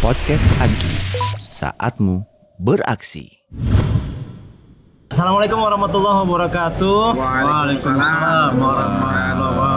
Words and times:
Podcast 0.00 0.48
Agi, 0.64 0.94
saatmu 1.44 2.24
beraksi. 2.56 3.44
Assalamualaikum 5.12 5.60
warahmatullahi 5.60 6.24
wabarakatuh. 6.24 7.20
Waalaikumsalam 7.20 8.56
warahmatullahi 8.56 9.32
wabarakatuh. 9.36 9.75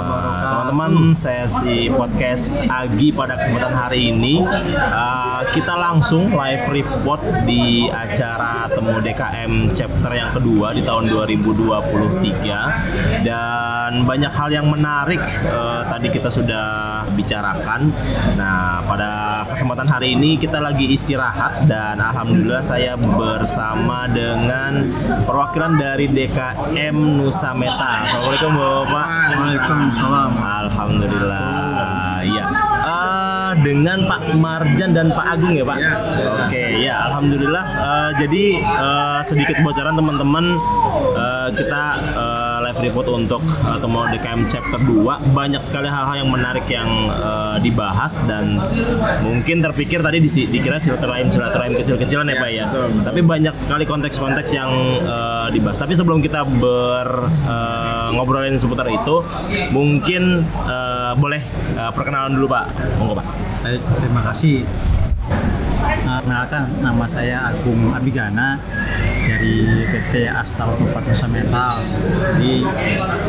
Teman-teman, 0.70 1.18
saya 1.18 1.50
si 1.50 1.89
podcast 1.89 2.62
Agi 2.70 3.10
pada 3.10 3.42
kesempatan 3.42 3.73
hari 3.73 4.14
ini 4.14 4.46
uh, 4.77 5.41
kita 5.50 5.73
langsung 5.73 6.30
live 6.30 6.70
report 6.70 7.26
di 7.50 7.89
acara 7.89 8.70
Temu 8.70 9.02
DKM 9.02 9.73
chapter 9.73 10.13
yang 10.13 10.30
kedua 10.30 10.77
di 10.77 10.86
tahun 10.86 11.09
2023 11.09 13.26
dan 13.26 14.05
banyak 14.05 14.30
hal 14.30 14.50
yang 14.54 14.70
menarik 14.70 15.18
uh, 15.50 15.90
tadi 15.90 16.13
kita 16.13 16.30
sudah 16.30 17.02
bicarakan. 17.17 17.90
Nah, 18.38 18.86
pada 18.86 19.41
kesempatan 19.49 19.90
hari 19.90 20.13
ini 20.13 20.38
kita 20.38 20.62
lagi 20.62 20.86
istirahat 20.94 21.66
dan 21.66 21.98
alhamdulillah 21.98 22.62
saya 22.62 22.94
bersama 22.94 24.05
dengan 24.05 24.86
perwakilan 25.26 25.81
dari 25.81 26.05
DKM 26.13 26.94
Nusa 26.94 27.58
Meta. 27.58 28.05
Assalamualaikum 28.05 28.54
Bapak. 28.54 29.34
Waalaikumsalam. 29.34 30.59
Alhamdulillah. 30.66 32.20
Iya. 32.26 32.44
Eh, 32.90 33.52
dengan 33.63 34.04
Pak 34.09 34.36
Marjan 34.36 34.91
dan 34.91 35.08
Pak 35.13 35.26
Agung 35.38 35.54
ya 35.55 35.63
Pak. 35.63 35.77
Ya. 35.80 35.94
Oke, 36.48 36.63
ya 36.84 36.95
alhamdulillah. 37.12 37.66
Eh, 37.66 38.12
jadi 38.26 38.44
eh, 38.59 39.20
sedikit 39.23 39.58
bocoran 39.63 39.95
teman-teman 39.95 40.45
eh, 41.16 41.48
kita 41.55 41.84
eh, 42.18 42.38
live 42.80 42.96
report 42.96 43.08
untuk 43.12 43.44
eh, 43.44 43.78
temu 43.84 44.08
DKM 44.08 44.42
chapter 44.48 44.80
2 44.80 45.36
banyak 45.36 45.60
sekali 45.60 45.92
hal-hal 45.92 46.24
yang 46.24 46.30
menarik 46.32 46.64
yang 46.72 46.88
eh, 47.12 47.58
dibahas 47.60 48.16
dan 48.24 48.55
mungkin 49.20 49.60
terpikir 49.60 50.00
tadi 50.00 50.24
di, 50.24 50.30
dikira 50.48 50.80
silaturahim 50.80 51.28
silaturahim 51.28 51.76
kecil-kecilan 51.76 52.32
ya, 52.32 52.36
Pak 52.40 52.50
ya. 52.55 52.66
Tapi 53.04 53.20
banyak 53.20 53.54
sekali 53.60 53.84
konteks-konteks 53.84 54.49
yang 54.55 54.71
eh, 55.04 55.48
dibahas. 55.52 55.76
Tapi 55.76 55.94
sebelum 55.94 56.24
kita 56.24 56.48
ber 56.48 57.27
eh, 57.27 58.08
ngobrolin 58.16 58.55
seputar 58.55 58.88
itu, 58.88 59.27
mungkin 59.76 60.48
eh, 60.48 61.12
boleh 61.20 61.43
eh, 61.76 61.91
perkenalan 61.91 62.32
dulu 62.32 62.48
Pak. 62.48 62.66
Monggo 62.96 63.20
Pak. 63.20 63.27
Terima 63.99 64.24
kasih. 64.31 64.64
Nah, 65.90 66.22
Perkenalkan, 66.22 66.69
nama 66.85 67.06
saya 67.09 67.50
Agung 67.50 67.90
Abigana 67.90 68.62
dari 69.29 69.85
PT 69.90 70.25
Astal 70.29 70.73
Tempat 70.78 71.03
Nusa 71.06 71.28
Metal. 71.29 71.75
Jadi 72.34 72.53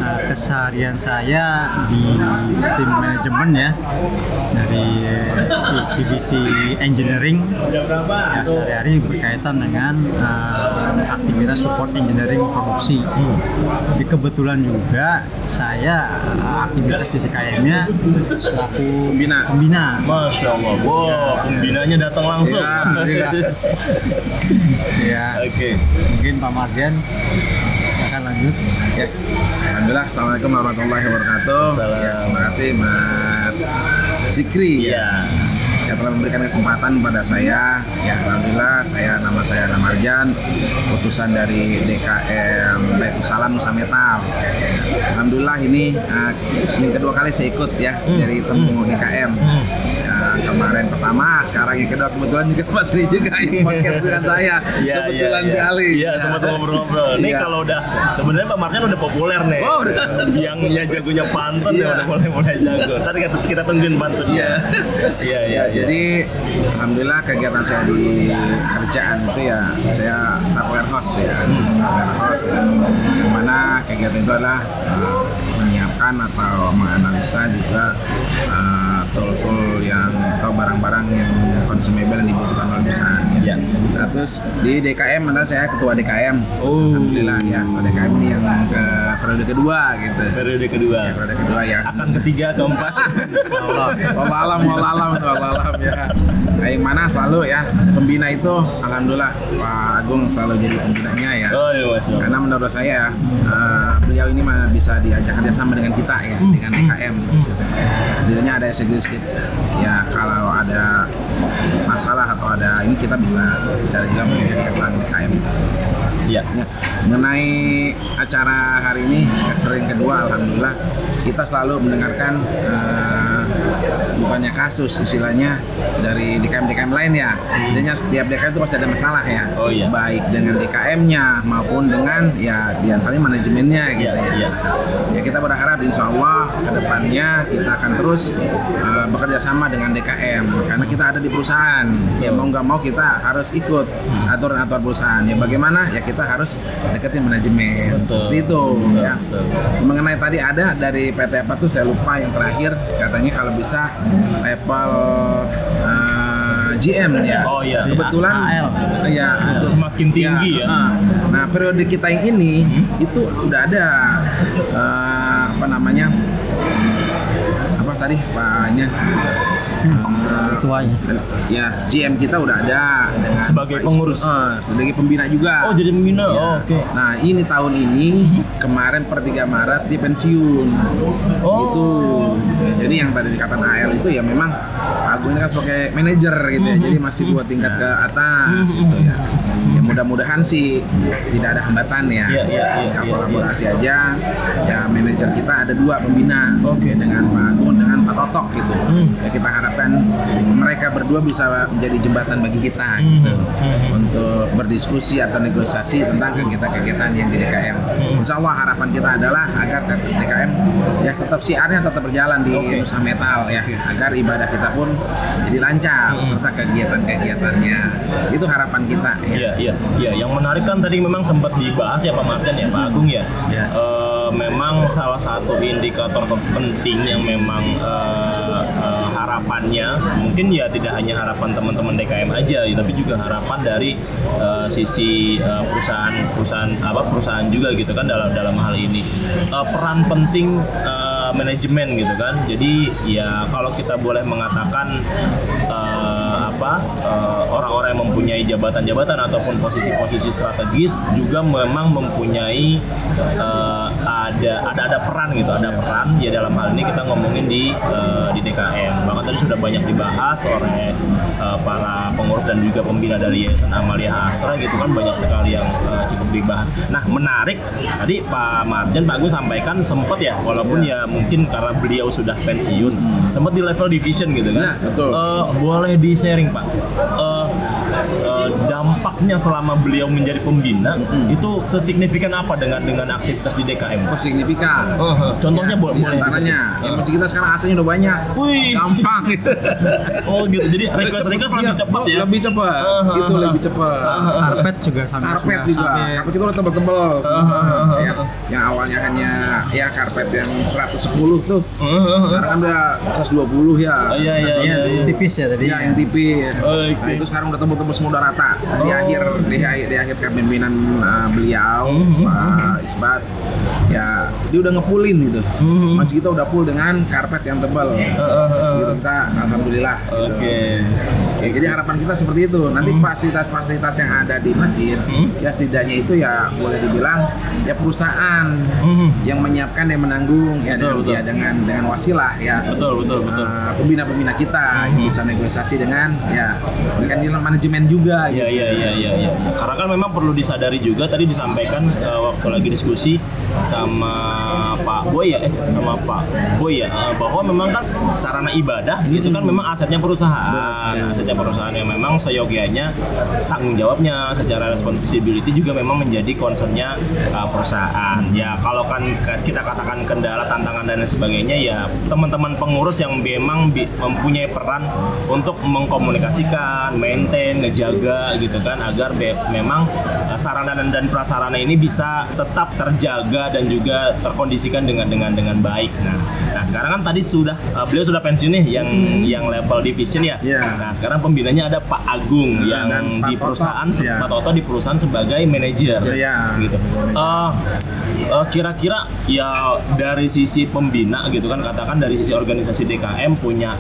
eh, 0.01 0.21
keseharian 0.33 0.97
saya 0.97 1.69
di 1.93 2.17
tim 2.77 2.89
manajemen 2.89 3.51
ya 3.53 3.71
dari 4.57 4.87
divisi 6.01 6.43
engineering 6.81 7.45
ya 7.71 8.43
sehari-hari 8.49 9.01
berkaitan 9.05 9.61
dengan 9.61 9.95
eh, 10.17 11.05
aktivitas 11.15 11.59
support 11.61 11.93
engineering 11.93 12.41
produksi. 12.41 13.05
Jadi 13.97 14.05
kebetulan 14.09 14.65
juga 14.65 15.29
saya 15.45 16.09
eh, 16.37 16.59
aktivitas 16.69 17.07
di 17.13 17.19
TKM-nya 17.29 17.79
selaku 18.41 18.89
Pembina. 19.13 19.39
pembina 19.47 19.85
Masya 20.03 20.49
Allah, 20.57 20.75
wow, 20.81 21.45
pembinanya 21.45 21.97
datang 22.11 22.27
langsung. 22.27 22.50
Ya, 22.51 22.67
alhamdulillah. 22.83 23.33
ya, 25.03 25.25
Oke. 25.43 25.71
mungkin 26.11 26.35
Pak 26.37 26.51
Mardian 26.51 26.95
akan 28.05 28.21
lanjut. 28.27 28.55
Ya. 28.93 29.07
Alhamdulillah, 29.71 30.05
Assalamualaikum 30.05 30.51
warahmatullahi 30.51 31.05
wabarakatuh. 31.07 31.67
Ya, 31.79 32.15
terima 32.21 32.41
kasih 32.49 32.69
Mas 32.75 33.55
Sikri 34.29 34.73
Iya. 34.89 35.09
yang 35.87 35.99
telah 35.99 36.13
memberikan 36.15 36.43
kesempatan 36.43 36.91
kepada 36.99 37.21
saya. 37.21 37.83
Ya, 38.01 38.15
Alhamdulillah, 38.21 38.75
saya 38.83 39.19
nama 39.19 39.43
saya 39.43 39.67
Namarjan, 39.67 40.31
utusan 40.93 41.35
dari 41.35 41.83
DKM 41.83 42.79
Baitusalam 42.95 43.51
Nusa 43.55 43.71
Metal. 43.71 44.23
Alhamdulillah 45.11 45.59
ini 45.61 45.95
uh, 45.95 46.31
yang 46.79 46.95
kedua 46.95 47.11
kali 47.13 47.31
saya 47.31 47.51
ikut 47.51 47.71
ya 47.77 47.95
dari 48.07 48.39
temu 48.39 48.87
DKM. 48.87 49.31
Ya, 50.01 50.10
kemarin 50.39 50.87
pertama, 50.91 51.27
sekarang 51.43 51.75
yang 51.79 51.91
kedua 51.91 52.09
kebetulan 52.11 52.45
juga 52.51 52.63
Mas 52.71 52.89
Ri 52.95 53.03
juga 53.07 53.33
yang 53.41 53.65
podcast 53.67 54.01
dengan 54.03 54.23
saya. 54.23 54.55
Iya, 54.81 54.95
kebetulan 55.07 55.43
iya, 55.45 55.53
sekali. 55.53 55.89
Iya, 55.99 56.13
sempat 56.21 56.41
ngobrol-ngobrol. 56.45 57.11
Ini 57.19 57.29
Iya. 57.31 57.39
kalau 57.41 57.59
udah 57.65 57.81
sebenarnya 58.15 58.49
Pak 58.51 58.59
Marjan 58.59 58.83
udah 58.87 59.01
populer 59.01 59.41
nih. 59.47 59.63
Oh, 59.63 59.79
udah. 59.83 59.97
Yang 60.37 60.59
jagonya 60.91 61.25
pantun 61.31 61.73
ya 61.75 61.81
Iya. 61.81 61.89
udah 61.95 62.07
mulai 62.07 62.29
mulai 62.31 62.55
jago. 62.61 62.95
Tadi 63.01 63.19
kita, 63.25 63.37
kita 63.47 63.63
tungguin 63.65 63.95
pantun. 63.97 64.27
Iya. 64.31 64.49
Iya, 65.21 65.41
iya. 65.41 65.41
Ya, 65.51 65.63
iya. 65.69 65.83
jadi 65.85 66.01
alhamdulillah 66.79 67.21
kegiatan 67.27 67.63
saya 67.67 67.83
di 67.85 68.33
kerjaan 68.65 69.19
itu 69.29 69.41
ya 69.45 69.61
saya 69.91 70.17
staff 70.49 70.67
warehouse 70.71 71.13
ya, 71.19 71.37
warehouse 71.81 72.45
ya. 72.47 72.61
Yang 73.21 73.31
mana 73.35 73.59
kegiatan 73.85 74.19
itu 74.21 74.33
adalah 74.33 74.59
uh, 74.89 75.23
menyiapkan 75.61 76.15
atau 76.17 76.73
menganalisa 76.73 77.45
juga 77.51 77.85
uh, 78.49 79.01
tool-tool 79.13 79.59
yang 79.91 80.11
atau 80.39 80.51
barang-barang 80.55 81.07
yang 81.11 81.33
consumable 81.67 82.17
yang 82.23 82.29
dibutuhkan 82.31 82.67
oleh 82.71 82.83
perusahaan. 82.87 83.25
Iya. 83.43 83.57
Nah, 83.99 84.07
terus 84.15 84.33
di 84.63 84.73
DKM 84.79 85.23
adalah 85.27 85.47
saya 85.47 85.67
ketua 85.67 85.93
DKM. 85.99 86.37
Oh. 86.63 86.95
Alhamdulillah 86.95 87.39
ya, 87.43 87.61
ketua 87.67 87.83
DKM 87.91 88.13
ini 88.23 88.27
yang 88.31 88.43
ke 88.71 88.85
periode 89.21 89.45
kedua 89.45 89.79
gitu. 89.99 90.23
periode 90.33 90.67
kedua. 90.71 91.01
Ya, 91.03 91.13
periode 91.19 91.37
kedua 91.37 91.61
ya. 91.67 91.79
Akan 91.91 92.09
ketiga, 92.23 92.47
keempat. 92.55 92.93
Allah, 93.51 93.89
Allah 94.23 94.39
alam, 94.47 94.61
Allah 94.65 94.89
alam, 94.95 95.11
Allah 95.19 95.51
alam 95.59 95.75
ya. 95.83 95.95
Nah, 96.61 96.69
yang 96.69 96.85
mana 96.85 97.09
selalu 97.09 97.49
ya 97.49 97.65
pembina 97.97 98.29
itu, 98.29 98.55
alhamdulillah 98.85 99.33
Pak 99.57 100.05
Agung 100.05 100.29
selalu 100.29 100.61
jadi 100.61 100.77
pembinanya 100.77 101.31
ya. 101.33 101.49
Oh 101.57 101.71
iya, 101.73 101.85
Mas. 101.89 102.05
Karena 102.05 102.37
menurut 102.37 102.69
saya 102.69 103.09
eh, 103.49 103.80
beliau 104.11 104.27
ini 104.27 104.43
mah 104.43 104.67
bisa 104.75 104.99
diajak 104.99 105.39
kerjasama 105.39 105.79
dengan 105.79 105.95
kita 105.95 106.17
ya, 106.19 106.39
dengan 106.43 106.71
DKM. 106.75 107.15
Jadinya 108.27 108.53
ada 108.59 108.69
sedikit 108.75 109.23
ya 109.79 110.03
kalau 110.11 110.51
ada 110.51 111.07
masalah 111.87 112.35
atau 112.35 112.59
ada 112.59 112.83
ini 112.83 112.99
kita 112.99 113.15
bisa 113.15 113.71
bicara 113.87 114.05
juga 114.11 114.27
dengan 114.27 114.91
DKM. 114.99 115.33
Iya. 116.31 116.43
Ya, 116.55 116.65
mengenai 117.11 117.51
acara 118.15 118.79
hari 118.87 119.03
ini 119.03 119.27
sering 119.59 119.91
kedua 119.91 120.31
alhamdulillah 120.31 120.75
kita 121.27 121.43
selalu 121.43 121.91
mendengarkan 121.91 122.39
eh, 122.47 123.43
bukannya 124.21 124.53
kasus 124.55 124.95
istilahnya 125.01 125.59
dari 126.01 126.39
DKM-DKM 126.39 126.93
lain 126.93 127.13
ya. 127.19 127.35
Intinya 127.73 127.93
setiap 127.97 128.31
DKM 128.31 128.53
itu 128.55 128.61
pasti 128.63 128.77
ada 128.79 128.89
masalah 128.89 129.25
ya. 129.27 129.45
Oh, 129.59 129.69
iya. 129.73 129.91
baik 129.91 130.23
dengan 130.31 130.55
DKM-nya 130.61 131.25
maupun 131.43 131.91
dengan 131.91 132.31
ya 132.39 132.77
di 132.79 132.89
antaranya 132.95 133.23
manajemennya 133.27 133.85
gitu 133.99 134.09
Iya, 134.11 134.15
ya. 134.15 134.33
iya. 134.39 134.51
ya 135.17 135.21
kita 135.25 135.39
berharap 135.43 135.79
insya 135.83 136.09
Allah 136.09 136.51
ke 136.57 136.71
depannya 136.73 137.29
kita 137.49 137.71
akan 137.81 137.91
terus 137.99 138.23
eh, 138.81 139.05
bekerja 139.11 139.39
sama 139.43 139.67
dengan 139.67 139.91
DKM 139.93 140.45
karena 140.69 140.85
kita 140.87 141.05
ada 141.17 141.19
di 141.19 141.29
perusahaan. 141.29 141.87
Ya 142.23 142.31
mau 142.31 142.47
nggak 142.47 142.65
mau 142.65 142.79
kita 142.79 143.25
harus 143.25 143.51
ikut 143.51 143.87
aturan-aturan 144.31 144.83
perusahaan. 144.85 145.23
Ya 145.27 145.35
bagaimana? 145.35 145.91
Ya 145.91 146.01
kita 146.01 146.20
harus 146.23 146.57
deketin 146.91 147.23
manajemen 147.23 148.01
Betul. 148.01 148.11
seperti 148.11 148.37
itu 148.39 148.63
Betul, 148.75 148.99
ya 148.99 149.15
betul. 149.17 149.43
mengenai 149.83 150.17
tadi 150.17 150.39
ada 150.39 150.67
dari 150.73 151.05
PT 151.09 151.33
apa 151.39 151.55
tuh 151.55 151.67
saya 151.67 151.85
lupa 151.85 152.17
yang 152.17 152.31
terakhir 152.31 152.71
katanya 152.97 153.31
kalau 153.33 153.53
bisa 153.53 153.83
level 154.41 154.91
eh, 155.81 156.71
GM 156.77 157.13
ya 157.23 157.41
Oh, 157.45 157.61
iya. 157.61 157.85
kebetulan 157.85 158.33
AL. 158.33 158.67
ya 159.07 159.29
untuk- 159.53 159.69
Semakin 159.71 160.09
tinggi 160.11 160.51
ya. 160.57 160.67
Nah, 160.67 160.91
nah, 161.29 161.45
periode 161.47 161.85
kita 161.85 162.09
yang 162.09 162.33
ini 162.33 162.65
itu 162.99 163.21
udah 163.27 163.61
ada 163.63 163.87
eh, 164.71 165.43
apa 165.51 165.67
namanya? 165.67 166.09
Apa 167.77 167.93
tadi 167.99 168.17
Paknya? 168.31 168.87
Ketuanya. 170.57 170.97
Ya, 171.49 171.67
GM 171.89 172.15
kita 172.21 172.37
udah 172.37 172.57
ada 172.61 173.11
dengan 173.17 173.45
Sebagai 173.49 173.75
Pak 173.81 173.85
pengurus. 173.89 174.21
Eh, 174.21 174.53
sebagai 174.67 174.93
pembina 174.95 175.25
juga. 175.27 175.71
Oh, 175.71 175.75
jadi 175.75 175.91
pembina. 175.91 176.25
Ya. 176.31 176.41
Oh, 176.41 176.55
oke. 176.61 176.79
Nah, 176.93 177.11
ini 177.21 177.43
tahun 177.45 177.73
ini 177.75 178.09
kemarin 178.61 179.03
per 179.09 179.19
3 179.25 179.45
Maret 179.49 179.83
dia 179.89 179.99
pensiun. 180.01 180.69
Oh. 181.41 181.57
Gitu. 181.65 181.89
Jadi 182.81 182.95
yang 183.01 183.11
tadi 183.13 183.29
dikatakan 183.35 183.65
AL 183.65 183.91
itu 183.97 184.09
ya 184.13 184.23
memang 184.25 184.51
Pak 184.51 185.13
Agung 185.21 185.33
ini 185.37 185.41
kan 185.41 185.51
sebagai 185.51 185.81
manajer 185.97 186.35
gitu 186.55 186.67
ya. 186.67 186.77
Jadi 186.81 186.97
masih 187.01 187.23
dua 187.33 187.43
tingkat 187.45 187.73
ke 187.81 187.89
atas 187.89 188.67
gitu 188.69 188.97
ya. 189.01 189.17
Mudah-mudahan 189.91 190.41
sih 190.41 190.79
tidak 191.35 191.59
ada 191.59 191.63
hambatan 191.67 192.07
ya. 192.07 192.27
Iya, 192.31 192.43
iya, 192.47 192.65
Ya, 192.71 192.87
iya, 192.87 193.01
kolaborasi 193.03 193.65
aja. 193.67 193.97
Ya 194.69 194.79
manajer 194.87 195.29
kita 195.35 195.53
ada 195.67 195.73
dua 195.75 195.99
pembina. 195.99 196.55
Oke. 196.63 196.95
Dengan 196.95 197.27
Pak 197.27 197.45
Agung 197.57 197.75
dengan 197.75 197.99
Pak 198.07 198.15
Totok 198.15 198.47
gitu. 198.55 198.75
Hmm. 198.87 199.07
Ya 199.27 199.29
kita 199.35 199.49
harapkan 199.51 199.91
mereka 200.55 200.87
berdua 200.95 201.19
bisa 201.19 201.69
menjadi 201.75 201.97
jembatan 202.07 202.39
bagi 202.45 202.61
kita 202.71 202.89
gitu. 203.03 203.35
Hmm. 203.35 203.99
untuk 204.01 204.47
berdiskusi 204.57 205.19
atau 205.19 205.43
negosiasi 205.43 206.07
tentang 206.07 206.39
kegiatan-kegiatan 206.39 207.11
yang 207.17 207.29
di 207.29 207.37
DKM. 207.43 207.77
Hmm. 207.77 208.21
Insya 208.23 208.39
Allah 208.39 208.53
harapan 208.65 208.89
kita 208.95 209.09
adalah 209.19 209.45
agar 209.59 209.81
DKM 209.91 210.51
ya 211.01 211.13
tetap 211.17 211.41
siarnya 211.41 211.81
tetap 211.83 212.03
berjalan 212.05 212.39
di 212.45 212.53
Oke. 212.55 212.77
Nusa 212.85 212.99
Metal 213.01 213.49
ya 213.49 213.63
agar 213.65 214.11
ibadah 214.13 214.49
kita 214.49 214.69
pun 214.77 214.89
jadi 215.49 215.59
lancar 215.59 216.21
serta 216.23 216.51
kegiatan-kegiatannya. 216.55 217.79
Itu 218.31 218.45
harapan 218.47 218.83
kita 218.87 219.13
ya. 219.27 219.37
Iya, 219.41 219.51
iya, 219.57 219.73
iya. 220.01 220.11
Yang 220.17 220.31
menarik 220.37 220.65
kan 220.67 220.79
tadi 220.81 220.97
memang 221.01 221.23
sempat 221.25 221.53
dibahas 221.57 222.01
ya 222.03 222.13
Pak 222.13 222.27
Martin 222.27 222.55
ya, 222.57 222.67
Pak 222.69 222.83
Agung 222.93 223.09
ya. 223.09 223.25
Iya. 223.49 223.65
Eh, 223.73 224.29
memang 224.31 224.87
salah 224.87 225.19
satu 225.19 225.59
indikator 225.59 226.23
penting 226.55 226.99
yang 227.03 227.23
memang 227.23 227.63
eh, 227.79 228.63
eh, 228.63 229.07
harapannya 229.17 229.99
mungkin 230.21 230.51
ya 230.55 230.67
tidak 230.71 230.95
hanya 230.95 231.19
harapan 231.19 231.51
teman-teman 231.55 231.95
DKM 231.99 232.31
aja, 232.31 232.61
ya, 232.67 232.75
tapi 232.77 232.93
juga 232.95 233.19
harapan 233.19 233.59
dari 233.63 233.91
eh, 234.39 234.67
sisi 234.71 235.39
perusahaan 235.41 236.15
perusahaan 236.35 236.71
apa 236.81 237.01
perusahaan 237.11 237.47
juga 237.51 237.75
gitu 237.75 237.91
kan 237.93 238.07
dalam 238.07 238.31
dalam 238.33 238.55
hal 238.57 238.75
ini 238.77 239.03
Eh, 239.51 239.67
peran 239.75 240.07
penting 240.07 240.63
eh, 240.63 241.31
manajemen 241.35 241.99
gitu 241.99 242.15
kan. 242.15 242.39
Jadi 242.47 242.91
ya 243.07 243.47
kalau 243.51 243.75
kita 243.75 243.99
boleh 243.99 244.23
mengatakan 244.23 245.03
eh, 245.67 246.20
apa 246.61 246.85
eh, 247.09 247.45
orang-orang 247.49 247.89
yang 247.97 248.03
mempunyai 248.05 248.43
jabatan-jabatan 248.45 249.17
ataupun 249.17 249.57
posisi-posisi 249.65 250.29
strategis 250.37 251.01
juga 251.17 251.41
memang 251.41 251.97
mempunyai 251.97 252.77
eh, 253.17 253.89
ada 254.05 254.53
ada 254.69 254.81
ada 254.93 254.99
peran 255.01 255.33
gitu 255.33 255.49
ada 255.49 255.73
peran. 255.73 256.21
Ya 256.21 256.29
dalam 256.37 256.53
hal 256.61 256.77
ini 256.77 256.85
kita 256.85 257.01
ngomongin 257.09 257.49
di 257.49 257.73
eh, 257.73 258.29
di 258.37 258.41
DKM 258.45 259.00
tadi 259.31 259.47
sudah 259.47 259.59
banyak 259.63 259.87
dibahas 259.87 260.43
oleh 260.43 260.91
eh, 261.39 261.59
para 261.63 262.11
pengurus 262.19 262.43
dan 262.43 262.59
juga 262.67 262.83
pembina 262.83 263.15
dari 263.15 263.47
Yayasan 263.47 263.71
Amalia 263.71 264.11
Astra 264.11 264.59
gitu 264.59 264.75
kan 264.75 264.91
banyak 264.91 265.15
sekali 265.23 265.55
yang 265.55 265.71
eh, 265.87 266.05
cukup 266.11 266.29
dibahas. 266.35 266.67
Nah 266.91 267.07
menarik 267.07 267.63
tadi 268.03 268.27
Pak 268.27 268.67
Marjan 268.67 269.07
Pak 269.07 269.15
Agus 269.23 269.31
sampaikan 269.31 269.77
sempat 269.87 270.19
ya 270.19 270.35
walaupun 270.43 270.83
ya 270.83 271.07
mungkin 271.07 271.47
karena 271.47 271.71
beliau 271.79 272.11
sudah 272.11 272.35
pensiun 272.43 272.91
sempat 273.31 273.55
di 273.55 273.63
level 273.63 273.87
division 273.87 274.35
gitu 274.35 274.51
kan. 274.51 274.63
Nah, 274.67 274.77
betul. 274.83 275.15
Eh, 275.15 275.43
boleh 275.63 275.95
di 275.95 276.11
sharing 276.19 276.51
Pak? 276.51 276.65
Eh, 276.99 277.40
dampaknya 279.01 279.41
selama 279.41 279.73
beliau 279.81 280.05
menjadi 280.05 280.45
pembina 280.45 281.01
itu 281.33 281.65
sesignifikan 281.65 282.37
apa 282.37 282.53
dengan 282.53 282.85
dengan 282.85 283.09
aktivitas 283.17 283.57
di 283.57 283.65
DKM? 283.65 284.01
Oh, 284.05 284.19
signifikan. 284.21 284.85
Contohnya 285.41 285.69
Ya, 285.71 285.79
boleh 285.79 286.03
antaranya, 286.03 286.59
masjid 286.83 287.13
kita 287.15 287.25
sekarang 287.25 287.49
AC-nya 287.55 287.75
udah 287.79 287.89
banyak. 287.89 288.19
Wih. 288.37 288.77
Gampang. 288.77 289.25
Oh 290.31 290.45
gitu. 290.47 290.67
Jadi 290.69 290.85
request 290.87 291.27
request 291.27 291.51
lebih 291.51 291.65
Iya, 291.65 291.73
cepat 291.77 292.03
ya. 292.05 292.19
Lebih 292.23 292.39
cepat. 292.43 292.81
Ah, 292.83 293.03
Itu 293.15 293.33
lebih 293.33 293.61
cepat. 293.63 293.99
karpet 294.51 294.77
juga 294.83 295.03
sampai 295.07 295.27
karpet 295.31 295.61
juga 295.65 295.89
karpet 296.11 296.31
itu 296.31 296.43
udah 296.43 296.57
tebel-tebel 296.57 297.01
ah, 297.23 297.87
ya, 297.97 298.13
yang 298.51 298.63
awalnya 298.67 298.99
hanya 299.01 299.31
ya 299.71 299.87
karpet 299.89 300.29
yang 300.31 300.49
110 300.67 301.49
tuh 301.49 301.61
sekarang 302.27 302.49
kan 302.51 302.59
udah 302.59 302.81
120 303.15 303.79
ya 303.79 303.95
Oh, 304.11 304.17
iya 304.17 304.35
iya 304.37 304.55
iya. 304.61 304.77
iya. 304.83 305.03
tipis 305.07 305.33
ya 305.35 305.47
tadi 305.47 305.65
ya 305.67 305.77
yang 305.81 305.95
tipis 305.95 306.57
Oke. 306.59 306.99
nah, 306.99 307.11
itu 307.13 307.25
sekarang 307.25 307.47
udah 307.49 307.61
tebel-tebel 307.61 307.95
semua 307.95 308.11
udah 308.11 308.23
rata 308.23 308.49
Oh. 308.61 308.87
Akhir 308.93 309.21
di, 309.45 309.57
akhir- 309.61 309.89
di 309.89 309.97
akhir 309.97 310.15
kepemimpinan 310.19 310.73
uh, 310.99 311.27
beliau 311.31 311.85
Mhm. 311.93 312.25
Pak 312.25 312.79
Isbat 312.85 313.23
ya 313.89 314.07
dia 314.51 314.61
udah 314.61 314.73
ngepulin 314.75 315.17
gitu 315.25 315.41
Mhm. 315.59 315.91
masjid 315.97 316.15
kita 316.19 316.29
udah 316.31 316.45
full 316.45 316.63
dengan 316.63 317.03
karpet 317.07 317.43
yang 317.45 317.59
tebal 317.59 317.89
Eh, 317.93 318.03
eh, 318.03 318.11
eh. 318.11 318.75
gitu 318.77 318.93
kita 318.99 319.17
alhamdulillah 319.41 319.97
gitu. 320.03 320.25
Oke. 320.29 320.59
Ya, 321.41 321.49
jadi 321.49 321.67
harapan 321.71 321.97
kita 321.97 322.13
seperti 322.13 322.41
itu. 322.45 322.69
Nanti 322.69 322.93
fasilitas-fasilitas 322.93 323.95
yang 323.97 324.11
ada 324.15 324.37
di 324.37 324.53
masjid, 324.53 325.01
Hmm. 325.01 325.33
ya 325.37 325.49
setidaknya 325.49 325.95
itu 325.97 326.13
ya 326.15 326.53
boleh 326.53 326.77
dibilang 326.79 327.25
ya 327.63 327.73
perusahaan 327.73 328.45
Mhm. 328.85 329.25
yang 329.25 329.41
menyiapkan 329.41 329.89
dan 329.89 329.99
menanggung 329.99 330.61
ya, 330.61 330.77
Betul, 330.77 330.77
dengan, 330.77 330.97
betul. 331.01 331.13
ya 331.13 331.21
dengan 331.23 331.55
dengan 331.65 331.85
wasilah 331.89 332.33
ya. 332.37 332.57
Betul 332.67 332.93
betul 333.01 333.19
betul. 333.25 333.41
Uh, 333.43 333.73
pembina-pembina 333.73 334.33
kita 334.35 334.65
yang 334.85 335.01
Mhm. 335.01 335.09
bisa 335.09 335.21
negosiasi 335.23 335.75
dengan 335.77 336.09
ya 336.29 336.61
dengan 336.99 337.19
nilai 337.19 337.41
manajemen 337.41 337.83
juga 337.87 338.29
Iya 338.29 338.45
gitu. 338.45 338.57
iya 338.57 338.67
iya 338.71 338.91
iya 338.93 339.11
iya. 339.17 339.31
Karena 339.57 339.75
kan 339.75 339.87
memang 339.89 340.11
perlu 340.11 340.33
disadari 340.33 340.77
juga 340.77 341.09
tadi 341.09 341.25
disampaikan 341.25 341.89
eh, 341.91 342.21
waktu 342.21 342.47
lagi 342.51 342.69
diskusi 342.69 343.17
sama 343.65 344.40
Pak 344.81 345.03
Boy 345.13 345.33
ya 345.35 345.39
eh 345.45 345.53
sama 345.53 345.95
Pak 345.97 346.23
Boy 346.57 346.81
ya 346.83 346.89
eh, 346.89 347.13
bahwa 347.17 347.41
memang 347.45 347.69
kan 347.73 347.85
sarana 348.17 348.51
ibadah 348.53 349.05
itu 349.09 349.29
kan 349.29 349.43
memang 349.45 349.65
asetnya 349.73 349.99
perusahaan, 350.01 350.95
Betul. 350.97 351.11
asetnya 351.13 351.37
perusahaan 351.37 351.75
yang 351.75 351.89
memang 351.89 352.17
seyogianya 352.17 352.93
tanggung 353.47 353.77
jawabnya 353.77 354.33
secara 354.33 354.73
responsibility 354.73 355.51
juga 355.53 355.77
memang 355.77 356.05
menjadi 356.07 356.33
concernnya 356.37 356.97
eh, 357.13 357.47
perusahaan. 357.51 358.21
Ya 358.33 358.57
kalau 358.61 358.85
kan 358.87 359.05
kita 359.45 359.61
katakan 359.61 360.05
kendala, 360.05 360.47
tantangan 360.49 360.85
dan 360.89 361.01
lain 361.01 361.09
sebagainya 361.09 361.57
ya 361.57 361.79
teman-teman 362.09 362.57
pengurus 362.57 363.01
yang 363.01 363.21
memang 363.21 363.73
bi- 363.73 363.89
mempunyai 364.01 364.49
peran 364.51 364.85
untuk 365.29 365.57
mengkomunikasikan, 365.65 366.97
maintain, 366.97 367.61
ngejaga 367.61 368.37
gitu 368.41 368.59
kan 368.65 368.81
agar 368.81 369.13
memang 369.53 369.87
eh, 370.29 370.39
sarana 370.39 370.73
dan, 370.77 370.89
dan 370.93 371.05
prasarana 371.09 371.57
ini 371.57 371.77
bisa 371.77 372.25
tetap 372.37 372.73
terjaga 372.77 373.53
dan 373.53 373.65
juga 373.69 374.13
terkondisikan 374.31 374.83
dengan 374.83 375.07
dengan 375.07 375.31
dengan 375.31 375.59
baik. 375.59 375.91
Nah, 376.01 376.17
nah 376.53 376.63
sekarang 376.63 376.91
kan 376.95 377.03
tadi 377.05 377.21
sudah 377.21 377.59
eh, 377.59 377.85
beliau 377.85 378.05
sudah 378.07 378.19
pensiun 378.19 378.53
nih 378.53 378.65
yang 378.71 378.89
yang 379.23 379.45
level 379.47 379.83
division 379.83 380.23
ya. 380.23 380.37
Iya. 380.41 380.63
Nah 380.77 380.91
sekarang 380.91 381.19
pembinanya 381.19 381.67
ada 381.67 381.79
Pak 381.79 382.03
Agung 382.05 382.63
yang 382.63 382.87
dan 382.87 383.05
Pak 383.19 383.27
di 383.27 383.35
Toto. 383.35 383.43
perusahaan 383.45 383.89
se- 383.91 384.03
Iya. 384.03 384.17
Pak 384.19 384.29
Toto 384.29 384.51
di 384.51 384.63
perusahaan 384.63 384.97
sebagai 384.97 385.43
manajer. 385.45 386.01
Iya. 386.01 386.35
Gitu. 386.57 386.77
Eh, 387.11 387.51
eh, 388.29 388.45
kira-kira 388.49 388.99
ya 389.27 389.51
dari 389.95 390.27
sisi 390.27 390.65
pembina 390.65 391.27
gitu 391.29 391.47
kan 391.47 391.61
katakan 391.61 391.99
dari 391.99 392.15
sisi 392.15 392.31
organisasi 392.31 392.87
DKM 392.87 393.35
punya 393.37 393.75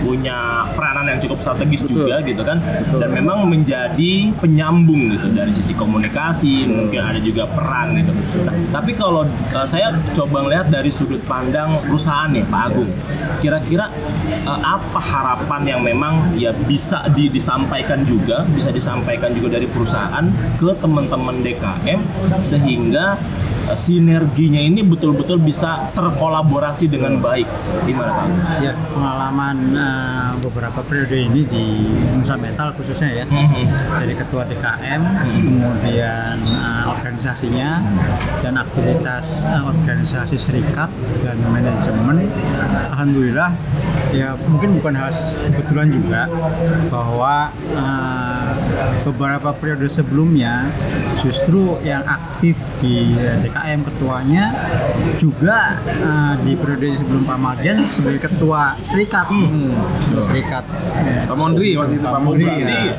punya 0.00 0.38
peranan 0.72 1.06
yang 1.08 1.18
cukup 1.18 1.38
strategis 1.40 1.82
Betul. 1.82 2.06
juga 2.06 2.16
gitu 2.22 2.42
kan 2.42 2.58
Betul. 2.58 2.98
dan 3.00 3.10
memang 3.10 3.38
menjadi 3.44 4.12
penyambung 4.36 5.10
gitu 5.10 5.26
dari 5.30 5.50
sisi 5.50 5.72
komunikasi 5.72 6.66
mungkin 6.66 7.00
ada 7.00 7.18
juga 7.18 7.46
peran 7.46 7.96
gitu 7.96 8.12
Nah, 8.36 8.52
tapi 8.70 8.92
kalau 8.92 9.24
eh, 9.24 9.66
saya 9.66 9.90
coba 10.12 10.44
ngelihat 10.44 10.68
dari 10.68 10.88
sudut 10.88 11.18
pandang 11.24 11.80
perusahaan 11.82 12.28
nih 12.28 12.44
Pak 12.44 12.62
Agung 12.68 12.90
kira-kira 13.38 13.88
eh, 14.44 14.60
apa 14.62 15.00
harapan 15.00 15.62
yang 15.66 15.80
memang 15.80 16.14
ya 16.34 16.52
bisa 16.52 17.06
di- 17.10 17.28
disampaikan 17.28 18.04
juga 18.04 18.44
bisa 18.46 18.68
disampaikan 18.68 19.32
juga 19.32 19.56
dari 19.56 19.66
perusahaan 19.66 20.26
ke 20.56 20.70
teman-teman 20.76 21.40
DKM 21.40 22.00
sehingga 22.40 23.16
eh, 23.16 23.55
sinerginya 23.74 24.60
ini 24.60 24.80
betul-betul 24.80 25.38
bisa 25.38 25.90
terkolaborasi 25.90 26.86
dengan 26.86 27.18
baik 27.18 27.48
gimana 27.82 28.12
Pak 28.12 28.22
Agung? 28.22 28.40
ya 28.62 28.72
pengalaman 28.92 29.56
eh, 29.72 30.30
beberapa 30.38 30.80
periode 30.80 31.16
ini 31.18 31.42
di 31.42 31.64
Nusa 32.14 32.36
Metal 32.36 32.70
khususnya 32.72 33.10
ya 33.12 33.24
Mhm. 33.26 33.66
dari 33.98 34.14
ketua 34.14 34.42
DKM 34.44 35.02
kemudian 35.26 36.36
eh, 36.38 36.84
organisasinya 36.86 37.82
dan 38.40 38.54
aktivitas 38.56 39.42
eh, 39.42 39.62
organisasi 39.64 40.36
serikat 40.36 40.92
dan 41.20 41.36
manajemen 41.48 42.30
alhamdulillah 42.92 43.50
ya 44.12 44.38
mungkin 44.46 44.78
bukan 44.78 44.94
hal 44.94 45.10
kebetulan 45.50 45.88
juga 45.90 46.22
bahwa 46.86 47.50
eh, 47.74 48.50
beberapa 49.02 49.50
periode 49.52 49.86
sebelumnya 49.86 50.66
justru 51.26 51.74
yang 51.82 52.06
aktif 52.06 52.54
di 52.78 53.18
eh, 53.18 53.36
DKM 53.42 53.82
ketuanya 53.82 54.54
juga 55.18 55.74
eh, 55.82 56.34
di 56.46 56.54
periode 56.54 57.02
sebelum 57.02 57.26
Pak 57.26 57.38
Marjan 57.42 57.90
sebagai 57.90 58.30
ketua 58.30 58.78
serikat 58.86 59.26
Ketua 59.26 60.22
serikat 60.22 60.64
ya. 61.02 61.26
Pak 61.26 61.36
Mondri 61.36 61.74
waktu 61.74 61.98
itu 61.98 62.06
Pak 62.06 62.22
Mondri, 62.22 62.46
Mondri. 62.46 62.62
Jadi 62.62 62.86
ya. 62.86 62.94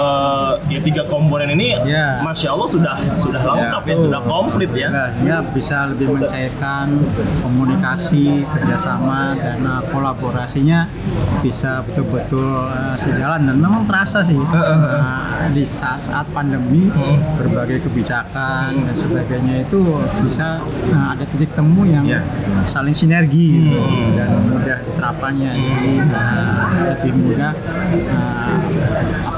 Eh, 0.00 0.50
ya 0.72 0.80
tiga 0.80 1.02
komponen 1.06 1.52
ini, 1.52 1.76
Ya. 1.84 2.24
masya 2.24 2.56
Allah 2.56 2.68
sudah 2.68 2.94
sudah 3.20 3.40
lengkap 3.44 3.82
ya, 3.84 3.94
betul. 3.94 4.04
sudah 4.08 4.20
komplit 4.24 4.70
ya. 4.72 4.88
Sehingga 5.12 5.38
bisa 5.52 5.76
lebih 5.92 6.06
mencairkan 6.16 6.86
komunikasi, 7.44 8.44
kerjasama, 8.48 9.36
dan 9.36 9.60
uh, 9.66 9.82
kolaborasinya 9.90 10.88
bisa 11.40 11.80
betul-betul 11.84 12.44
uh, 12.68 12.96
sejalan 12.96 13.48
dan 13.48 13.56
memang 13.56 13.82
terasa 13.88 14.20
sih 14.20 14.36
uh, 14.36 15.00
di 15.50 15.64
saat-saat 15.64 16.28
pandemi 16.30 16.88
berbagai 17.36 17.84
kebijakan 17.88 18.76
dan 18.84 18.94
sebagainya 18.94 19.64
itu 19.64 19.80
bisa 20.22 20.60
uh, 20.92 21.06
ada 21.12 21.24
titik 21.26 21.50
temu 21.52 21.84
yang 21.84 22.04
Ya. 22.06 22.20
saling 22.66 22.90
sinergi 22.92 23.60
gitu, 23.62 23.78
dan 24.16 24.34
mudah 24.46 24.78
diterapkannya 24.82 25.50
jadi 25.54 25.92
uh, 26.10 26.64
lebih 26.90 27.12
mudah 27.14 27.52
uh, 28.10 28.56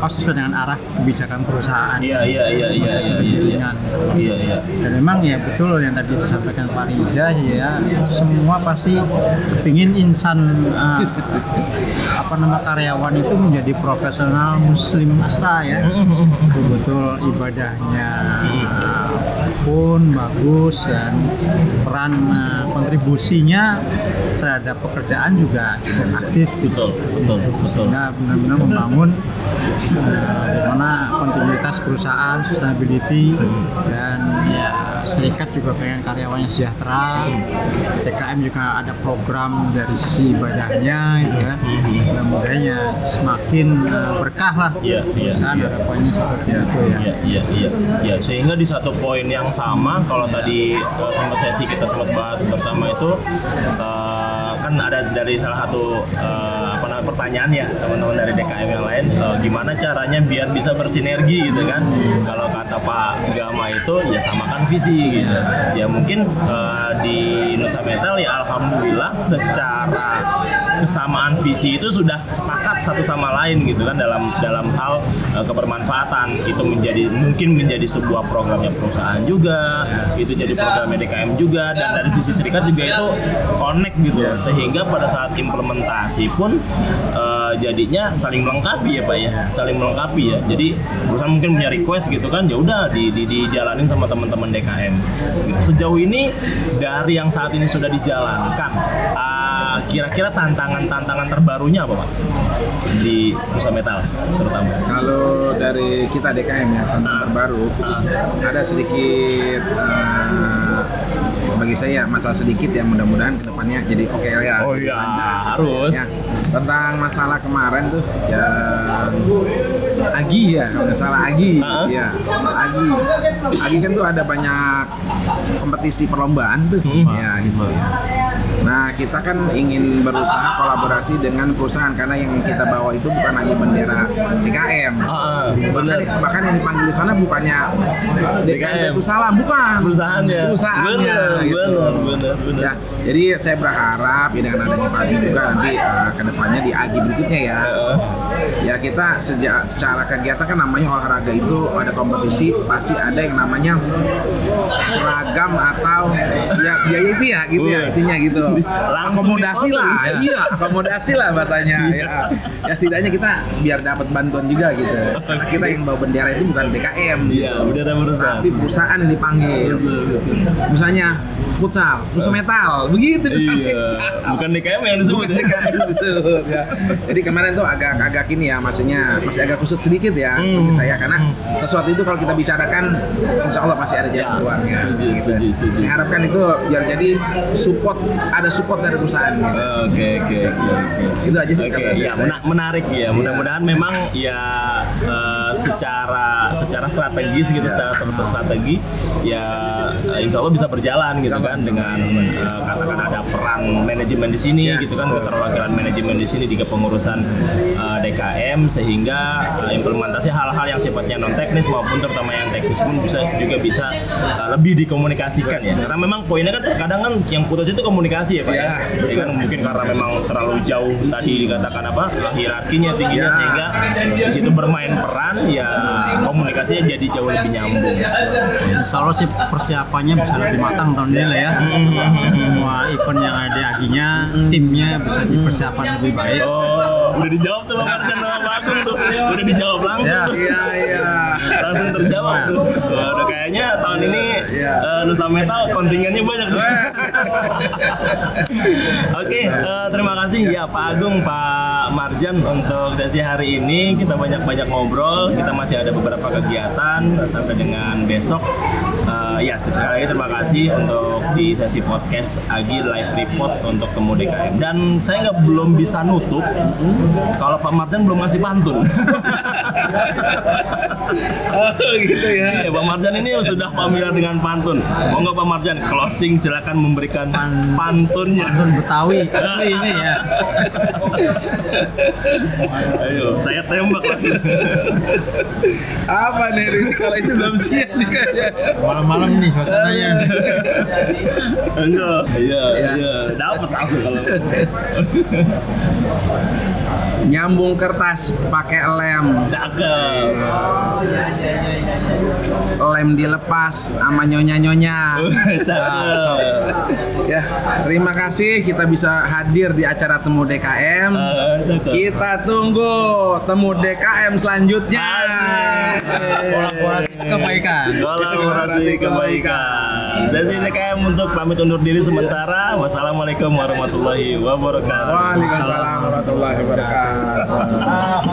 apa 0.03 0.11
sesuai 0.11 0.35
dengan 0.35 0.51
arah 0.59 0.75
kebijakan 0.99 1.47
perusahaan 1.47 2.03
Iya 2.03 2.27
iya 2.27 2.45
iya 2.51 2.69
iya 2.75 2.95
iya 2.99 3.19
iya. 3.23 3.43
iya. 3.55 3.69
Iya 4.19 4.35
iya. 4.35 4.57
Dan 4.83 4.99
memang 4.99 5.23
ya 5.23 5.39
betul 5.39 5.79
yang 5.79 5.95
tadi 5.95 6.19
disampaikan 6.19 6.67
Pak 6.75 6.91
Riza 6.91 7.31
ya 7.39 7.79
semua 8.03 8.59
pasti 8.67 8.99
kepingin 9.63 9.95
insan 9.95 10.67
uh, 10.75 11.07
apa 12.27 12.35
nama 12.35 12.59
karyawan 12.67 13.15
itu 13.15 13.31
menjadi 13.31 13.73
profesional 13.79 14.59
muslim 14.59 15.23
astra 15.23 15.63
ya 15.63 15.87
betul-betul 15.87 17.23
ibadahnya 17.23 18.11
uh, 18.43 19.02
pun 19.62 20.11
bagus 20.14 20.83
dan 20.85 21.14
peran 21.87 22.12
eh, 22.31 22.62
kontribusinya 22.71 23.78
terhadap 24.42 24.76
pekerjaan 24.83 25.38
juga 25.38 25.78
cukup 25.87 26.09
aktif 26.19 26.49
gitu. 26.61 26.87
Betul, 26.90 26.90
betul, 27.23 27.38
betul. 27.38 27.69
Sehingga 27.71 28.04
benar-benar 28.19 28.59
membangun 28.59 29.11
eh, 29.97 30.35
bagaimana 30.42 30.90
kontinuitas 31.14 31.76
perusahaan, 31.81 32.38
sustainability 32.42 33.38
dan 33.87 34.19
ya 34.50 34.92
serikat 35.07 35.49
juga 35.55 35.75
pengen 35.77 36.01
karyawannya 36.05 36.49
sejahtera. 36.49 37.27
TKM 38.03 38.39
juga 38.43 38.63
ada 38.83 38.93
program 39.03 39.71
dari 39.75 39.95
sisi 39.95 40.35
ibadahnya 40.35 41.01
gitu 41.27 41.45
kan. 41.47 41.59
Mudah-mudahan 41.63 42.95
semakin 43.07 43.67
eh, 43.87 44.13
berkah 44.19 44.55
lah 44.55 44.73
Iya, 44.83 45.01
iya, 45.15 45.33
perusahaan 45.33 45.57
iya. 45.59 45.67
harapannya 45.69 46.11
seperti 46.11 46.49
itu 46.51 46.79
ya. 46.81 46.99
Iya, 46.99 47.15
iya, 47.23 47.43
iya. 47.55 47.69
Ya, 48.03 48.15
sehingga 48.19 48.55
di 48.59 48.67
satu 48.67 48.91
poin 48.99 49.27
yang 49.29 49.49
sama, 49.55 50.03
kalau 50.11 50.27
tadi 50.27 50.75
uh, 50.77 51.13
sempat 51.15 51.39
sesi 51.39 51.65
kita 51.69 51.87
sempat 51.87 52.09
bahas 52.17 52.41
bersama 52.43 52.91
itu, 52.91 53.11
uh, 53.79 54.53
kan 54.59 54.73
ada 54.79 55.07
dari 55.15 55.39
salah 55.39 55.67
satu 55.67 56.03
uh, 56.19 56.79
apa 56.79 56.87
pertanyaan 57.03 57.51
ya 57.51 57.67
teman-teman 57.79 58.17
dari 58.17 58.33
DKM 58.39 58.69
yang 58.71 58.85
lain, 58.87 59.05
uh, 59.19 59.37
gimana 59.43 59.71
caranya 59.77 60.19
biar 60.23 60.49
bisa 60.55 60.71
bersinergi 60.73 61.51
gitu 61.51 61.63
kan? 61.67 61.83
Kalau 62.25 62.47
kata 62.49 62.79
Pak 62.81 63.13
Gama 63.37 63.67
itu 63.71 63.95
ya 64.11 64.21
samakan 64.23 64.63
visi 64.71 65.23
gitu. 65.23 65.39
Ya 65.77 65.87
mungkin 65.91 66.25
uh, 66.47 66.97
di 67.03 67.19
Nusa 67.59 67.83
Metal 67.85 68.17
ya 68.17 68.43
alhamdulillah 68.43 69.19
secara 69.21 70.23
kesamaan 70.83 71.39
visi 71.39 71.79
itu 71.79 71.87
sudah 71.87 72.19
sepakat 72.35 72.83
satu 72.83 72.99
sama 72.99 73.31
lain 73.39 73.63
gitu 73.71 73.87
kan 73.87 73.95
dalam 73.95 74.35
dalam 74.43 74.67
hal 74.75 74.99
uh, 75.31 75.45
kebermanfaatan 75.47 76.43
itu 76.43 76.63
menjadi 76.67 77.07
mungkin 77.07 77.55
menjadi 77.55 77.87
sebuah 77.87 78.27
programnya 78.27 78.75
perusahaan 78.75 79.23
juga 79.23 79.87
itu 80.19 80.35
jadi 80.35 80.59
programnya 80.59 80.99
DKM 81.07 81.31
juga 81.39 81.71
dan 81.71 82.03
dari 82.03 82.11
sisi 82.11 82.35
serikat 82.35 82.67
juga 82.67 82.83
itu 82.83 83.07
connect 83.63 83.97
gitu 84.03 84.21
sehingga 84.43 84.83
pada 84.91 85.07
saat 85.07 85.39
implementasi 85.39 86.27
pun 86.35 86.59
uh, 87.13 87.53
jadinya 87.59 88.13
saling 88.17 88.43
melengkapi 88.45 89.01
ya 89.01 89.03
pak 89.05 89.17
ya. 89.19 89.31
Saling 89.53 89.77
melengkapi 89.77 90.23
ya. 90.33 90.39
Jadi 90.47 90.77
perusahaan 91.09 91.33
mungkin 91.33 91.51
punya 91.59 91.71
request 91.73 92.07
gitu 92.09 92.27
kan 92.29 92.49
ya 92.49 92.57
udah 92.59 92.89
di, 92.93 93.13
di, 93.13 93.23
dijalanin 93.25 93.87
sama 93.89 94.09
teman-teman 94.09 94.49
DKM 94.53 94.95
gitu. 95.49 95.73
sejauh 95.73 95.99
ini 95.99 96.33
dari 96.79 97.17
yang 97.17 97.29
saat 97.31 97.55
ini 97.55 97.67
sudah 97.69 97.89
dijalankan 97.89 98.71
uh, 99.17 99.77
kira-kira 99.89 100.29
tantangan-tantangan 100.33 101.27
terbarunya 101.29 101.85
apa 101.85 102.05
pak? 102.05 102.09
Di 103.01 103.33
Nusa 103.33 103.71
Metal 103.73 103.99
terutama. 104.37 104.73
Kalau 104.85 105.57
dari 105.57 106.07
kita 106.13 106.31
DKM 106.35 106.69
ya 106.73 106.83
tantangan 106.87 107.21
terbaru 107.29 107.65
ada 108.43 108.63
sedikit 108.63 109.63
eh, 109.65 110.82
bagi 111.73 111.88
saya 111.88 112.05
masalah 112.05 112.37
sedikit 112.37 112.69
yang 112.69 112.85
mudah-mudahan 112.85 113.33
ke 113.33 113.49
depannya 113.49 113.81
jadi 113.88 114.05
oke 114.05 114.29
ya. 114.29 114.57
Oh 114.61 114.76
iya, 114.76 114.93
harus. 115.49 115.88
Ya, 115.91 116.05
tentang 116.52 117.00
masalah 117.00 117.41
kemarin 117.41 117.88
tuh 117.88 118.02
yang 118.29 119.09
Agi 120.12 120.43
ya 120.52 120.69
kalau 120.69 120.85
nggak 120.85 120.99
salah 121.00 121.21
Agi 121.25 121.64
Ah. 121.64 121.88
ya 121.88 122.12
masalah 122.12 122.69
Agi 122.69 122.87
Agi 123.57 123.76
kan 123.81 123.91
tuh 123.91 124.05
ada 124.05 124.21
banyak 124.21 124.85
kompetisi 125.57 126.05
perlombaan 126.05 126.69
tuh 126.69 126.85
Hmm. 126.85 127.09
ya 127.09 127.41
gitu 127.41 127.64
ya 127.64 127.85
nah 128.62 128.95
kita 128.95 129.19
kan 129.19 129.37
ingin 129.52 130.07
berusaha 130.07 130.49
kolaborasi 130.57 131.19
dengan 131.19 131.50
perusahaan 131.52 131.92
karena 131.92 132.14
yang 132.14 132.33
kita 132.40 132.62
bawa 132.62 132.95
itu 132.95 133.11
bukan 133.11 133.33
hanya 133.35 133.54
bendera 133.54 134.00
DKM 134.42 134.95
Ah, 135.02 135.50
bahkan, 136.23 136.40
yang 136.47 136.57
dipanggil 136.62 136.85
di 136.87 136.95
sana 136.95 137.11
bukannya 137.12 137.59
DKM 138.47 138.95
salah 139.02 139.31
bukan 139.35 139.83
perusahaannya 139.83 140.40
perusahaannya 140.54 141.16
bener 141.42 141.47
gitu. 141.47 141.62
bener 141.75 141.92
bener 142.07 142.35
bener 142.47 142.61
Ya, 142.62 142.73
jadi 143.02 143.23
saya 143.35 143.57
berharap 143.59 144.31
ya 144.31 144.40
dengan 144.47 144.62
adanya 144.62 144.87
Pak 144.87 145.02
juga 145.11 145.42
nanti 145.50 145.71
uh, 145.75 146.11
ke 146.14 146.23
depannya 146.23 146.61
di 146.62 146.71
Agi 146.71 146.99
berikutnya 147.02 147.40
ya. 147.42 147.59
Heeh. 147.66 147.95
Ya 148.62 148.75
kita 148.78 149.07
sejak 149.19 149.66
secara 149.66 150.07
kegiatan 150.07 150.47
kan 150.47 150.54
namanya 150.54 150.87
olahraga 150.95 151.35
itu 151.35 151.66
ada 151.75 151.90
kompetisi 151.90 152.54
pasti 152.71 152.95
ada 152.95 153.19
yang 153.19 153.35
namanya 153.35 153.75
seragam 154.87 155.52
atau 155.59 156.14
ya 156.62 156.75
ya 156.87 156.99
itu 157.02 157.25
ya 157.26 157.40
gitu 157.50 157.66
ya 157.66 157.81
intinya 157.90 158.14
gitu. 158.23 158.42
Langsung 158.61 159.25
akomodasi 159.25 159.69
lah, 159.73 159.91
iya 160.21 160.41
akomodasi 160.53 161.13
lah 161.17 161.29
bahasanya 161.33 161.79
ya. 161.95 162.07
Ya 162.69 162.73
setidaknya 162.77 163.11
kita 163.11 163.31
biar 163.65 163.79
dapat 163.81 164.07
bantuan 164.13 164.47
juga 164.47 164.75
gitu. 164.77 164.93
Karena 165.25 165.45
kita 165.49 165.67
yang 165.71 165.83
bawa 165.89 165.99
bendera 165.99 166.29
itu 166.37 166.45
bukan 166.49 166.65
DKM. 166.71 167.21
iya 167.33 167.53
gitu. 167.57 167.71
udah 167.73 167.83
ada 167.83 167.93
perusahaan 167.97 168.39
Tapi 168.43 168.51
perusahaan 168.53 168.99
yang 169.01 169.11
dipanggil. 169.11 169.73
Misalnya 170.71 171.07
futsal, 171.62 172.02
futsal 172.11 172.33
metal, 172.33 172.90
begitu 172.90 173.31
iya 173.31 173.95
bukan 174.26 174.50
DKM 174.50 174.83
yang 174.83 174.99
disebut 174.99 175.25
Bukan 175.25 175.38
DKM 175.38 175.75
disebut, 175.87 176.45
ya. 176.45 176.62
Jadi 177.04 177.21
kemarin 177.23 177.50
tuh 177.52 177.62
agak 177.62 177.95
agak 177.97 178.26
ini 178.28 178.50
ya, 178.50 178.59
maksudnya 178.59 179.23
masih 179.23 179.42
agak 179.45 179.57
kusut 179.57 179.78
sedikit 179.78 180.11
ya 180.12 180.35
Hmm. 180.35 180.59
bagi 180.59 180.73
saya 180.75 180.95
karena 180.97 181.19
sesuatu 181.61 181.88
itu 181.88 182.02
kalau 182.02 182.19
kita 182.19 182.33
bicarakan, 182.33 182.99
insya 183.42 183.61
Allah 183.61 183.76
pasti 183.76 183.95
ada 183.95 184.09
jalan 184.09 184.19
Ya, 184.25 184.31
keluarnya. 184.35 184.78
setuju, 184.83 185.07
gitu. 185.07 185.31
setuju, 185.31 185.47
setuju. 185.54 185.76
Saya 185.76 185.90
harapkan 185.92 186.21
itu 186.23 186.40
biar 186.66 186.83
jadi 186.88 187.09
support, 187.54 187.99
ada 188.28 188.49
support 188.49 188.81
dari 188.81 188.97
perusahaan. 188.97 189.35
Gitu. 189.35 189.62
Oke 189.85 190.09
oke 190.19 190.37
oke. 190.49 190.71
Itu 191.23 191.37
aja 191.38 191.52
sih 191.52 191.64
Oke, 191.64 191.83
saya. 191.92 192.02
ya 192.02 192.12
mena- 192.16 192.42
menarik 192.42 192.85
ya. 192.90 193.09
Mudah-mudahan 193.11 193.62
memang 193.62 193.95
ya 194.12 194.40
eh, 194.99 195.32
secara 195.55 196.51
secara 196.53 196.87
strategis 196.89 197.49
gitu, 197.49 197.67
secara 197.67 197.95
strategi 198.27 198.77
ya 199.23 199.45
insya 200.19 200.43
Allah 200.43 200.53
bisa 200.53 200.67
berjalan 200.67 201.23
gitu 201.23 201.39
kan 201.39 201.59
dengan 201.61 201.97
eh, 201.97 202.61
katakan 202.65 202.99
ada 202.99 203.21
peran 203.23 203.61
manajemen 203.87 204.31
di 204.31 204.41
sini 204.41 204.61
Ya, 204.63 204.79
gitu 204.79 204.95
kan 204.95 205.11
keterwakilan 205.11 205.75
manajemen 205.75 206.17
di 206.17 206.27
sini 206.27 206.47
di 206.47 206.55
kepengurusan 206.55 207.19
eh, 207.75 207.99
DKM 208.03 208.71
sehingga 208.71 209.21
eh, 209.67 209.75
implementasi 209.77 210.31
hal-hal 210.31 210.67
yang 210.69 210.81
sifatnya 210.81 211.17
non 211.19 211.35
teknis 211.35 211.67
maupun 211.67 211.99
terutama 211.99 212.31
yang 212.31 212.49
teknis 212.51 212.79
pun 212.79 213.03
bisa 213.03 213.27
juga 213.37 213.57
bisa 213.59 213.85
eh, 214.15 214.49
lebih 214.55 214.79
dikomunikasikan 214.79 215.61
ya. 215.61 215.75
Karena 215.77 215.97
memang 215.99 216.23
poinnya 216.25 216.55
kan 216.55 216.63
kadang 216.79 217.01
kan 217.03 217.13
yang 217.29 217.45
putus 217.47 217.67
itu 217.67 217.83
komunikasi 217.83 218.41
ya 218.41 218.45
Pak 218.45 218.55
ya. 218.55 218.63
Ya, 218.63 218.75
Jadi 219.03 219.15
kan 219.19 219.29
mungkin 219.35 219.59
karena 219.61 219.83
memang 219.85 220.11
terlalu 220.25 220.55
jauh 220.63 220.95
tadi 221.11 221.33
dikatakan 221.47 221.85
apa 221.91 222.05
hierarkinya 222.35 222.91
tingginya 222.95 223.21
Ya. 223.23 223.31
sehingga 223.31 223.67
di 224.19 224.33
situ 224.35 224.51
bermain 224.51 224.91
peran 224.99 225.42
ya 225.47 225.69
komunikasinya 226.21 226.83
jadi 226.89 227.05
jauh 227.09 227.27
lebih 227.27 227.51
nyambung. 227.51 227.97
Insya 228.63 228.95
Allah 228.99 229.15
sih 229.15 229.27
persiapannya 229.27 230.15
bisa 230.17 230.33
lebih 230.37 230.59
matang 230.59 230.89
tahun 230.93 231.09
ini 231.11 231.25
lah 231.25 231.39
ya. 231.39 231.51
Semua 232.37 232.75
event 232.89 233.19
yang 233.21 233.35
ada 233.37 233.49
di 233.49 233.61
aginya, 233.63 234.09
timnya 234.49 234.89
bisa 234.99 235.21
dipersiapkan 235.25 235.85
lebih 235.99 236.13
baik. 236.13 236.41
Oh, 236.43 237.17
udah 237.17 237.31
dijawab 237.31 237.63
tuh 237.65 237.75
Bang 237.77 237.89
Arjan 237.91 238.17
sama 238.17 238.37
Pak 238.41 238.55
Agung 238.59 238.79
tuh. 238.83 238.95
Udah 239.33 239.45
dijawab 239.45 239.81
langsung 239.81 240.11
Ya. 240.13 240.25
tuh. 240.25 240.35
Iya, 240.35 240.61
iya. 240.75 241.07
Langsung 241.61 241.89
terjawab 241.95 242.37
tuh. 242.47 242.61
Wah, 242.89 243.07
udah 243.13 243.25
kayaknya 243.27 243.65
tahun 243.79 243.99
ini 244.05 244.25
Iya. 244.53 244.73
eh, 244.77 245.01
Nusa 245.05 245.27
Metal 245.27 245.61
kontingennya 245.71 246.23
banyak 246.23 246.47
tuh. 246.49 246.61
Oke, 249.19 249.41
eh, 249.43 249.87
terima 249.89 250.13
kasih 250.17 250.41
ya 250.49 250.63
Pak 250.65 250.83
Agung, 250.93 251.21
Pak 251.21 251.72
Marjan 251.89 252.39
untuk 252.39 252.95
sesi 252.95 253.19
hari 253.19 253.59
ini. 253.59 253.97
Kita 253.97 254.15
banyak-banyak 254.15 254.69
ngobrol. 254.69 255.33
Kita 255.33 255.51
masih 255.51 255.81
ada 255.81 255.91
beberapa 255.91 256.29
kegiatan 256.31 257.01
sampai 257.25 257.55
dengan 257.57 258.05
besok. 258.05 258.45
Eh, 259.03 259.49
ya, 259.49 259.59
sekali 259.59 259.83
lagi 259.99 260.07
terima 260.07 260.29
kasih 260.31 260.71
untuk 260.71 261.19
di 261.35 261.51
sesi 261.51 261.83
podcast 261.83 262.39
Agi 262.47 262.85
Live 262.85 263.17
Report 263.17 263.59
untuk 263.65 263.91
Temu 263.91 264.15
DKM. 264.15 264.61
Dan 264.61 264.77
saya 265.01 265.27
nggak 265.27 265.43
belum 265.43 265.75
bisa 265.75 266.07
nutup 266.07 266.45
kalau 267.37 267.59
Pak 267.59 267.73
Marjan 267.73 268.07
belum 268.07 268.23
ngasih 268.23 268.39
pantun. 268.39 268.77
Oh 271.53 271.69
gitu 272.01 272.29
ya. 272.33 272.65
Iya, 272.65 272.71
Pak 272.73 272.85
Marjan 272.89 273.15
ini 273.21 273.37
sudah 273.45 273.69
familiar 273.69 274.17
dengan 274.17 274.41
pantun. 274.41 274.81
Mau 275.12 275.21
nggak 275.21 275.37
Pak 275.37 275.47
Marjan 275.47 275.79
closing 275.85 276.41
silakan 276.41 276.81
memberikan 276.81 277.29
Pan- 277.29 277.77
pantunnya. 277.77 278.49
Pantun 278.49 278.71
Betawi 278.81 279.19
asli 279.37 279.67
ini 279.69 279.91
ya. 279.93 280.17
Ayo, 283.02 283.41
saya 283.41 283.62
tembak 283.64 284.05
lagi. 284.05 284.31
Apa 286.05 286.52
nih 286.52 286.67
Riri? 286.69 286.93
kalau 286.95 287.17
itu 287.17 287.33
belum 287.33 287.57
siap 287.57 287.91
nih 287.97 288.07
kayaknya. 288.07 288.49
Malam-malam 288.79 289.31
nih 289.41 289.50
suasananya. 289.50 290.11
Enggak. 291.75 292.23
Iya, 292.37 292.62
Iya. 292.76 292.91
iya. 292.97 293.14
Dapat 293.35 293.69
langsung 293.71 294.00
kalau. 294.02 294.23
nyambung 297.23 297.79
kertas 297.79 298.35
pakai 298.50 298.83
lem, 298.85 299.26
Cakep. 299.47 300.26
Lem 302.91 303.15
dilepas 303.15 303.95
sama 303.95 304.27
nyonya-nyonya. 304.27 305.23
Cakep. 305.62 306.37
Ya, 307.31 307.43
terima 307.87 308.11
kasih 308.11 308.67
kita 308.67 308.83
bisa 308.91 309.23
hadir 309.23 309.71
di 309.71 309.87
acara 309.87 310.19
temu 310.19 310.43
DKM. 310.43 311.12
Cakep. 311.15 311.93
Kita 311.95 312.43
tunggu 312.43 312.93
temu 313.47 313.71
DKM 313.79 314.35
selanjutnya. 314.35 315.09
Kolaborasi 316.51 317.12
kebaikan. 317.23 317.87
Kolaborasi 318.03 318.93
kebaikan. 318.99 320.35
Saya 320.35 320.45
sih 320.49 320.59
DKM 320.59 320.99
untuk 321.07 321.31
pamit 321.33 321.62
undur 321.62 321.79
diri 321.79 322.03
sementara. 322.03 322.75
Wassalamualaikum 322.77 323.55
warahmatullahi 323.55 324.37
wabarakatuh. 324.43 325.12
Waalaikumsalam 325.15 325.99
warahmatullahi 326.03 326.59
wabarakatuh. 326.67 327.59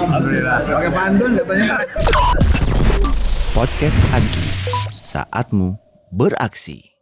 Alhamdulillah. 0.10 0.58
Pakai 0.65 0.91
pandun 0.91 1.32
katanya. 1.38 1.65
Podcast 3.50 3.98
Agi. 4.13 4.46
Saatmu 5.01 5.74
beraksi. 6.13 6.94